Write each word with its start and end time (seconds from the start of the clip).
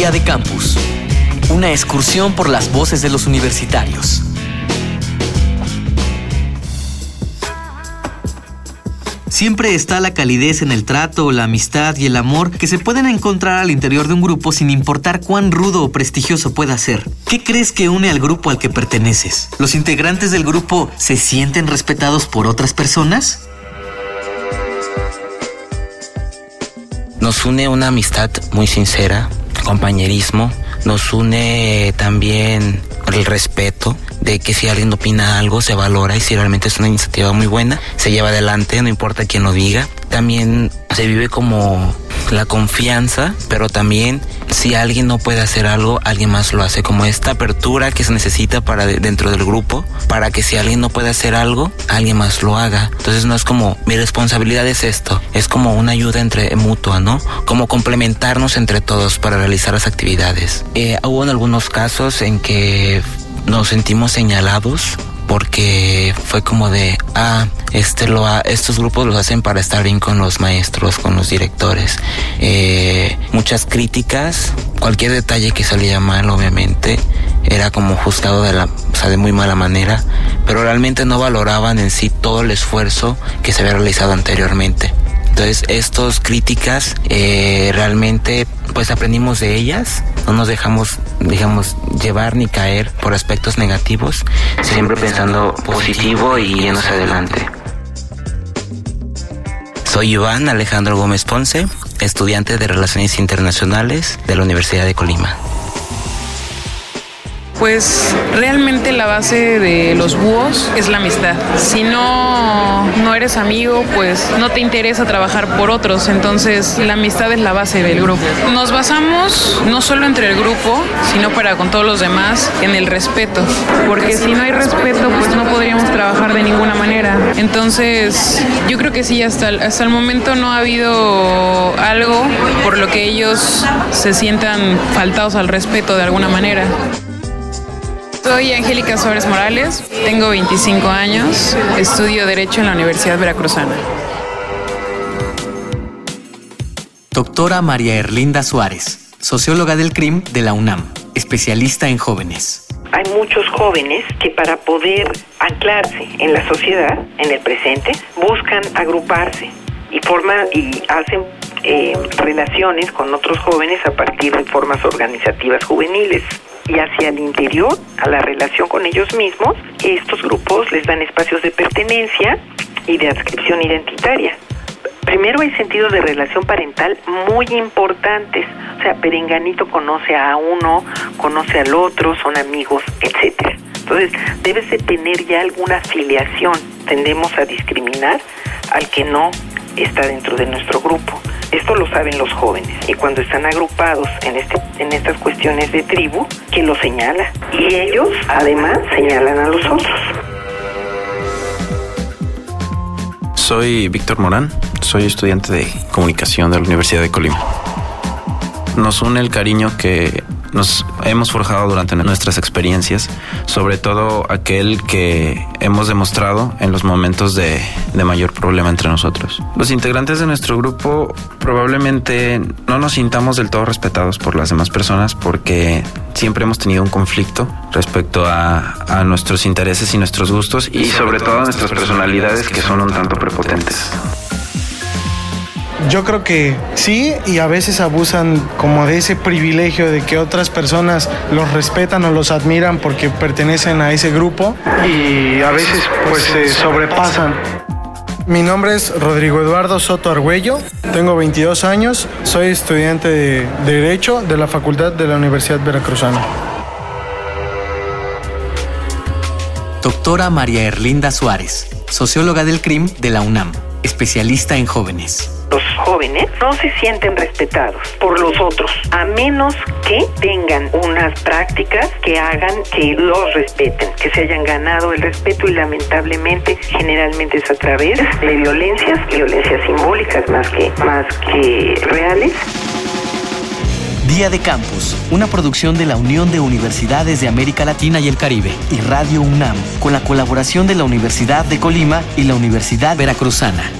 Día 0.00 0.10
de 0.10 0.22
Campus. 0.22 0.78
Una 1.50 1.72
excursión 1.72 2.32
por 2.32 2.48
las 2.48 2.72
voces 2.72 3.02
de 3.02 3.10
los 3.10 3.26
universitarios. 3.26 4.22
Siempre 9.28 9.74
está 9.74 10.00
la 10.00 10.14
calidez 10.14 10.62
en 10.62 10.72
el 10.72 10.86
trato, 10.86 11.32
la 11.32 11.44
amistad 11.44 11.98
y 11.98 12.06
el 12.06 12.16
amor 12.16 12.50
que 12.50 12.66
se 12.66 12.78
pueden 12.78 13.04
encontrar 13.04 13.58
al 13.58 13.70
interior 13.70 14.08
de 14.08 14.14
un 14.14 14.22
grupo 14.22 14.52
sin 14.52 14.70
importar 14.70 15.20
cuán 15.20 15.52
rudo 15.52 15.82
o 15.82 15.92
prestigioso 15.92 16.54
pueda 16.54 16.78
ser. 16.78 17.06
¿Qué 17.28 17.44
crees 17.44 17.70
que 17.70 17.90
une 17.90 18.08
al 18.08 18.20
grupo 18.20 18.48
al 18.48 18.56
que 18.56 18.70
perteneces? 18.70 19.50
¿Los 19.58 19.74
integrantes 19.74 20.30
del 20.30 20.44
grupo 20.44 20.90
se 20.96 21.18
sienten 21.18 21.66
respetados 21.66 22.24
por 22.24 22.46
otras 22.46 22.72
personas? 22.72 23.40
Nos 27.20 27.44
une 27.44 27.68
una 27.68 27.88
amistad 27.88 28.30
muy 28.52 28.66
sincera, 28.66 29.28
compañerismo, 29.70 30.50
nos 30.84 31.12
une 31.12 31.94
también 31.96 32.82
el 33.06 33.24
respeto 33.24 33.96
de 34.20 34.40
que 34.40 34.52
si 34.52 34.68
alguien 34.68 34.92
opina 34.92 35.38
algo 35.38 35.62
se 35.62 35.76
valora 35.76 36.16
y 36.16 36.20
si 36.20 36.34
realmente 36.34 36.66
es 36.66 36.78
una 36.78 36.88
iniciativa 36.88 37.32
muy 37.32 37.46
buena, 37.46 37.78
se 37.94 38.10
lleva 38.10 38.30
adelante, 38.30 38.82
no 38.82 38.88
importa 38.88 39.26
quién 39.26 39.44
lo 39.44 39.52
diga. 39.52 39.86
También 40.08 40.72
se 40.96 41.06
vive 41.06 41.28
como 41.28 41.94
la 42.32 42.46
confianza, 42.46 43.34
pero 43.48 43.68
también 43.68 44.20
si 44.50 44.74
alguien 44.74 45.06
no 45.06 45.18
puede 45.18 45.40
hacer 45.40 45.66
algo, 45.66 46.00
alguien 46.04 46.30
más 46.30 46.52
lo 46.52 46.62
hace, 46.62 46.82
como 46.82 47.04
esta 47.04 47.32
apertura 47.32 47.90
que 47.90 48.04
se 48.04 48.12
necesita 48.12 48.60
para 48.60 48.86
dentro 48.86 49.30
del 49.30 49.44
grupo, 49.44 49.84
para 50.08 50.30
que 50.30 50.42
si 50.42 50.56
alguien 50.56 50.80
no 50.80 50.90
puede 50.90 51.10
hacer 51.10 51.34
algo, 51.34 51.72
alguien 51.88 52.16
más 52.16 52.42
lo 52.42 52.56
haga. 52.58 52.90
Entonces 52.98 53.24
no 53.24 53.34
es 53.34 53.44
como 53.44 53.78
mi 53.86 53.96
responsabilidad 53.96 54.66
es 54.66 54.84
esto, 54.84 55.20
es 55.32 55.48
como 55.48 55.74
una 55.74 55.92
ayuda 55.92 56.20
entre 56.20 56.54
mutua, 56.56 57.00
¿no? 57.00 57.20
Como 57.44 57.66
complementarnos 57.66 58.56
entre 58.56 58.80
todos 58.80 59.18
para 59.18 59.36
realizar 59.36 59.74
las 59.74 59.86
actividades. 59.86 60.64
Eh, 60.74 60.98
hubo 61.02 61.22
en 61.22 61.30
algunos 61.30 61.70
casos 61.70 62.22
en 62.22 62.40
que 62.40 63.02
nos 63.46 63.68
sentimos 63.68 64.12
señalados 64.12 64.96
porque 65.30 66.12
fue 66.24 66.42
como 66.42 66.70
de, 66.70 66.98
ah, 67.14 67.46
este 67.70 68.08
lo 68.08 68.26
estos 68.42 68.80
grupos 68.80 69.06
los 69.06 69.14
hacen 69.14 69.42
para 69.42 69.60
estar 69.60 69.84
bien 69.84 70.00
con 70.00 70.18
los 70.18 70.40
maestros, 70.40 70.98
con 70.98 71.14
los 71.14 71.30
directores. 71.30 71.98
Eh, 72.40 73.16
muchas 73.30 73.64
críticas, 73.64 74.52
cualquier 74.80 75.12
detalle 75.12 75.52
que 75.52 75.62
salía 75.62 76.00
mal, 76.00 76.28
obviamente, 76.30 76.98
era 77.44 77.70
como 77.70 77.94
juzgado 77.94 78.42
de 78.42 78.54
la, 78.54 78.64
o 78.64 78.96
sea, 78.96 79.08
de 79.08 79.18
muy 79.18 79.30
mala 79.30 79.54
manera, 79.54 80.02
pero 80.46 80.64
realmente 80.64 81.04
no 81.04 81.20
valoraban 81.20 81.78
en 81.78 81.92
sí 81.92 82.10
todo 82.10 82.40
el 82.40 82.50
esfuerzo 82.50 83.16
que 83.44 83.52
se 83.52 83.62
había 83.62 83.74
realizado 83.74 84.12
anteriormente. 84.12 84.92
Entonces, 85.40 85.64
estas 85.68 86.20
críticas 86.20 86.96
eh, 87.08 87.70
realmente 87.72 88.46
pues 88.74 88.90
aprendimos 88.90 89.40
de 89.40 89.54
ellas, 89.54 90.04
no 90.26 90.34
nos 90.34 90.48
dejamos, 90.48 90.98
digamos, 91.18 91.78
llevar 91.98 92.36
ni 92.36 92.46
caer 92.46 92.90
por 93.00 93.14
aspectos 93.14 93.56
negativos, 93.56 94.26
siempre 94.60 94.98
pensando 94.98 95.54
positivo 95.64 96.36
y 96.36 96.60
yéndose 96.60 96.88
adelante. 96.88 97.46
Soy 99.84 100.12
Iván 100.12 100.50
Alejandro 100.50 100.98
Gómez 100.98 101.24
Ponce, 101.24 101.66
estudiante 102.00 102.58
de 102.58 102.66
Relaciones 102.66 103.18
Internacionales 103.18 104.18
de 104.26 104.36
la 104.36 104.42
Universidad 104.42 104.84
de 104.84 104.94
Colima. 104.94 105.38
Pues 107.60 108.16
realmente 108.34 108.90
la 108.90 109.04
base 109.04 109.58
de 109.58 109.94
los 109.94 110.16
búhos 110.16 110.70
es 110.76 110.88
la 110.88 110.96
amistad. 110.96 111.34
Si 111.58 111.82
no, 111.82 112.86
no 113.04 113.14
eres 113.14 113.36
amigo, 113.36 113.84
pues 113.94 114.30
no 114.38 114.48
te 114.48 114.60
interesa 114.60 115.04
trabajar 115.04 115.58
por 115.58 115.70
otros. 115.70 116.08
Entonces 116.08 116.78
la 116.78 116.94
amistad 116.94 117.30
es 117.32 117.38
la 117.38 117.52
base 117.52 117.82
del 117.82 118.00
grupo. 118.00 118.22
Nos 118.54 118.72
basamos 118.72 119.60
no 119.66 119.82
solo 119.82 120.06
entre 120.06 120.30
el 120.30 120.40
grupo, 120.40 120.82
sino 121.12 121.28
para 121.30 121.56
con 121.56 121.70
todos 121.70 121.84
los 121.84 122.00
demás 122.00 122.50
en 122.62 122.74
el 122.74 122.86
respeto. 122.86 123.42
Porque 123.86 124.16
si 124.16 124.32
no 124.32 124.42
hay 124.42 124.52
respeto, 124.52 125.10
pues 125.10 125.36
no 125.36 125.44
podríamos 125.44 125.84
trabajar 125.92 126.32
de 126.32 126.42
ninguna 126.42 126.74
manera. 126.74 127.18
Entonces 127.36 128.42
yo 128.70 128.78
creo 128.78 128.90
que 128.90 129.04
sí, 129.04 129.22
hasta 129.22 129.48
hasta 129.48 129.84
el 129.84 129.90
momento 129.90 130.34
no 130.34 130.50
ha 130.50 130.58
habido 130.58 131.74
algo 131.78 132.24
por 132.64 132.78
lo 132.78 132.86
que 132.86 133.04
ellos 133.04 133.66
se 133.90 134.14
sientan 134.14 134.78
faltados 134.94 135.34
al 135.34 135.48
respeto 135.48 135.94
de 135.96 136.04
alguna 136.04 136.30
manera. 136.30 136.64
Soy 138.22 138.52
Angélica 138.52 138.96
Suárez 138.96 139.26
Morales, 139.26 139.82
tengo 140.04 140.28
25 140.28 140.86
años, 140.88 141.56
estudio 141.78 142.26
Derecho 142.26 142.60
en 142.60 142.66
la 142.66 142.72
Universidad 142.74 143.18
Veracruzana. 143.18 143.74
Doctora 147.10 147.62
María 147.62 147.96
Erlinda 147.96 148.42
Suárez, 148.42 149.12
socióloga 149.20 149.74
del 149.74 149.92
CRIM 149.92 150.22
de 150.22 150.42
la 150.42 150.52
UNAM, 150.52 150.92
especialista 151.14 151.88
en 151.88 151.98
jóvenes. 151.98 152.68
Hay 152.92 153.10
muchos 153.14 153.48
jóvenes 153.50 154.04
que 154.20 154.30
para 154.30 154.56
poder 154.58 155.10
anclarse 155.38 156.08
en 156.18 156.32
la 156.32 156.46
sociedad, 156.46 156.98
en 157.18 157.32
el 157.32 157.40
presente, 157.40 157.92
buscan 158.16 158.62
agruparse 158.74 159.50
y 159.90 159.98
forman 160.06 160.46
y 160.52 160.70
hacen 160.88 161.24
eh, 161.62 161.94
relaciones 162.18 162.92
con 162.92 163.12
otros 163.14 163.38
jóvenes 163.38 163.80
a 163.86 163.92
partir 163.92 164.36
de 164.36 164.44
formas 164.44 164.84
organizativas 164.84 165.64
juveniles 165.64 166.22
y 166.68 166.78
hacia 166.78 167.08
el 167.08 167.18
interior, 167.18 167.76
a 167.98 168.08
la 168.08 168.20
relación 168.20 168.68
con 168.68 168.86
ellos 168.86 169.14
mismos, 169.14 169.56
estos 169.84 170.22
grupos 170.22 170.70
les 170.72 170.86
dan 170.86 171.02
espacios 171.02 171.42
de 171.42 171.50
pertenencia 171.50 172.38
y 172.86 172.96
de 172.96 173.08
adscripción 173.08 173.62
identitaria. 173.62 174.36
Primero 175.04 175.40
hay 175.40 175.50
sentidos 175.52 175.92
de 175.92 176.00
relación 176.00 176.44
parental 176.44 176.96
muy 177.28 177.46
importantes, 177.50 178.46
o 178.78 178.82
sea, 178.82 178.94
Perenganito 178.94 179.68
conoce 179.68 180.14
a 180.14 180.36
uno, 180.36 180.84
conoce 181.16 181.60
al 181.60 181.74
otro, 181.74 182.14
son 182.16 182.36
amigos, 182.38 182.82
etcétera. 183.00 183.56
Entonces, 183.80 184.12
debes 184.42 184.70
de 184.70 184.78
tener 184.78 185.26
ya 185.26 185.40
alguna 185.40 185.78
afiliación. 185.78 186.52
Tendemos 186.86 187.36
a 187.36 187.44
discriminar 187.44 188.20
al 188.72 188.88
que 188.88 189.04
no 189.04 189.30
está 189.76 190.02
dentro 190.06 190.36
de 190.36 190.46
nuestro 190.46 190.80
grupo. 190.80 191.20
Esto 191.52 191.74
lo 191.74 191.86
saben 191.88 192.16
los 192.16 192.32
jóvenes 192.32 192.70
y 192.88 192.94
cuando 192.94 193.20
están 193.22 193.44
agrupados 193.44 194.08
en, 194.22 194.36
este, 194.36 194.62
en 194.78 194.92
estas 194.92 195.18
cuestiones 195.18 195.72
de 195.72 195.82
tribu, 195.82 196.26
que 196.52 196.62
lo 196.62 196.76
señala. 196.76 197.32
Y 197.52 197.74
ellos 197.74 198.08
además 198.28 198.78
señalan 198.94 199.38
a 199.38 199.48
los 199.48 199.64
otros. 199.66 200.00
Soy 203.34 203.88
Víctor 203.88 204.20
Morán, 204.20 204.50
soy 204.80 205.06
estudiante 205.06 205.52
de 205.52 205.66
comunicación 205.90 206.52
de 206.52 206.58
la 206.58 206.62
Universidad 206.62 207.02
de 207.02 207.10
Colima. 207.10 207.38
Nos 208.76 209.02
une 209.02 209.18
el 209.18 209.28
cariño 209.28 209.76
que 209.76 210.22
nos 210.52 210.84
hemos 211.04 211.30
forjado 211.30 211.68
durante 211.68 211.96
nuestras 211.96 212.38
experiencias, 212.38 213.08
sobre 213.46 213.78
todo 213.78 214.26
aquel 214.28 214.82
que 214.82 215.46
hemos 215.60 215.88
demostrado 215.88 216.54
en 216.60 216.72
los 216.72 216.84
momentos 216.84 217.34
de, 217.34 217.60
mayor 218.04 218.32
problema 218.32 218.70
entre 218.70 218.88
nosotros. 218.88 219.42
Los 219.56 219.70
integrantes 219.70 220.18
de 220.18 220.26
nuestro 220.26 220.56
grupo 220.56 221.14
probablemente 221.38 222.40
no 222.66 222.78
nos 222.78 222.94
sintamos 222.94 223.36
del 223.36 223.50
todo 223.50 223.64
respetados 223.66 224.18
por 224.18 224.34
las 224.34 224.48
demás 224.48 224.70
personas 224.70 225.14
porque 225.14 225.84
siempre 226.14 226.44
hemos 226.44 226.58
tenido 226.58 226.82
un 226.82 226.88
conflicto 226.88 227.46
respecto 227.72 228.24
a, 228.26 228.74
a 228.88 229.04
nuestros 229.04 229.46
intereses 229.46 229.94
y 229.94 229.98
nuestros 229.98 230.32
gustos 230.32 230.68
y 230.72 230.86
sobre 230.86 231.20
todo 231.20 231.40
a 231.40 231.44
nuestras 231.44 231.70
personalidades 231.70 232.48
que 232.48 232.62
son 232.62 232.80
un 232.80 232.90
tanto 232.90 233.16
prepotentes. 233.16 233.90
Yo 235.88 236.04
creo 236.04 236.22
que 236.22 236.54
sí 236.74 237.14
y 237.26 237.38
a 237.38 237.46
veces 237.46 237.80
abusan 237.80 238.38
como 238.58 238.86
de 238.86 238.98
ese 238.98 239.16
privilegio 239.16 239.90
de 239.90 240.02
que 240.02 240.18
otras 240.18 240.50
personas 240.50 241.08
los 241.32 241.50
respetan 241.52 242.04
o 242.04 242.10
los 242.10 242.30
admiran 242.30 242.78
porque 242.78 243.08
pertenecen 243.08 243.80
a 243.80 243.92
ese 243.92 244.10
grupo 244.10 244.56
y 244.86 245.40
a 245.42 245.50
veces 245.50 245.82
pues 246.08 246.22
se 246.24 246.48
sobrepasan. 246.48 247.34
Mi 248.26 248.42
nombre 248.42 248.74
es 248.74 248.94
Rodrigo 249.00 249.40
Eduardo 249.40 249.80
Soto 249.80 250.10
Argüello, 250.10 250.58
tengo 250.92 251.16
22 251.16 251.64
años, 251.64 252.06
soy 252.22 252.48
estudiante 252.48 253.08
de 253.08 253.46
Derecho 253.64 254.20
de 254.20 254.36
la 254.36 254.46
Facultad 254.46 254.92
de 254.92 255.08
la 255.08 255.16
Universidad 255.16 255.58
Veracruzana. 255.64 256.24
Doctora 259.82 260.30
María 260.30 260.62
Erlinda 260.62 261.10
Suárez, 261.10 261.68
socióloga 261.88 262.44
del 262.44 262.60
CRIM 262.60 262.86
de 263.00 263.10
la 263.10 263.22
UNAM, 263.22 263.50
especialista 263.82 264.56
en 264.56 264.66
jóvenes 264.66 265.39
los 265.50 265.62
jóvenes 265.78 266.26
no 266.40 266.52
se 266.52 266.70
sienten 266.78 267.16
respetados 267.16 267.80
por 267.98 268.18
los 268.20 268.38
otros, 268.40 268.70
a 268.92 269.04
menos 269.04 269.54
que 269.86 270.04
tengan 270.20 270.70
unas 270.84 271.20
prácticas 271.22 271.90
que 272.02 272.18
hagan 272.18 272.62
que 272.72 272.94
los 272.94 273.34
respeten, 273.34 273.88
que 274.00 274.10
se 274.10 274.22
hayan 274.22 274.44
ganado 274.44 274.92
el 274.92 275.02
respeto 275.02 275.48
y 275.48 275.52
lamentablemente 275.52 276.56
generalmente 276.62 277.38
es 277.38 277.50
a 277.50 277.54
través 277.54 277.98
de 278.20 278.36
violencias, 278.36 279.06
violencias 279.08 279.60
simbólicas 279.66 280.28
más 280.28 280.48
que, 280.50 280.72
más 280.84 281.06
que 281.18 281.74
reales. 281.90 282.32
Día 284.06 284.28
de 284.28 284.40
Campus, 284.40 284.96
una 285.10 285.26
producción 285.26 285.78
de 285.78 285.86
la 285.86 285.96
Unión 285.96 286.30
de 286.30 286.40
Universidades 286.40 287.20
de 287.20 287.28
América 287.28 287.64
Latina 287.64 288.00
y 288.00 288.08
el 288.08 288.16
Caribe 288.16 288.50
y 288.70 288.80
Radio 288.80 289.22
UNAM, 289.22 289.56
con 289.78 289.92
la 289.92 290.00
colaboración 290.00 290.66
de 290.66 290.74
la 290.74 290.84
Universidad 290.84 291.44
de 291.44 291.58
Colima 291.58 292.02
y 292.16 292.24
la 292.24 292.34
Universidad 292.34 292.96
Veracruzana. 292.96 293.79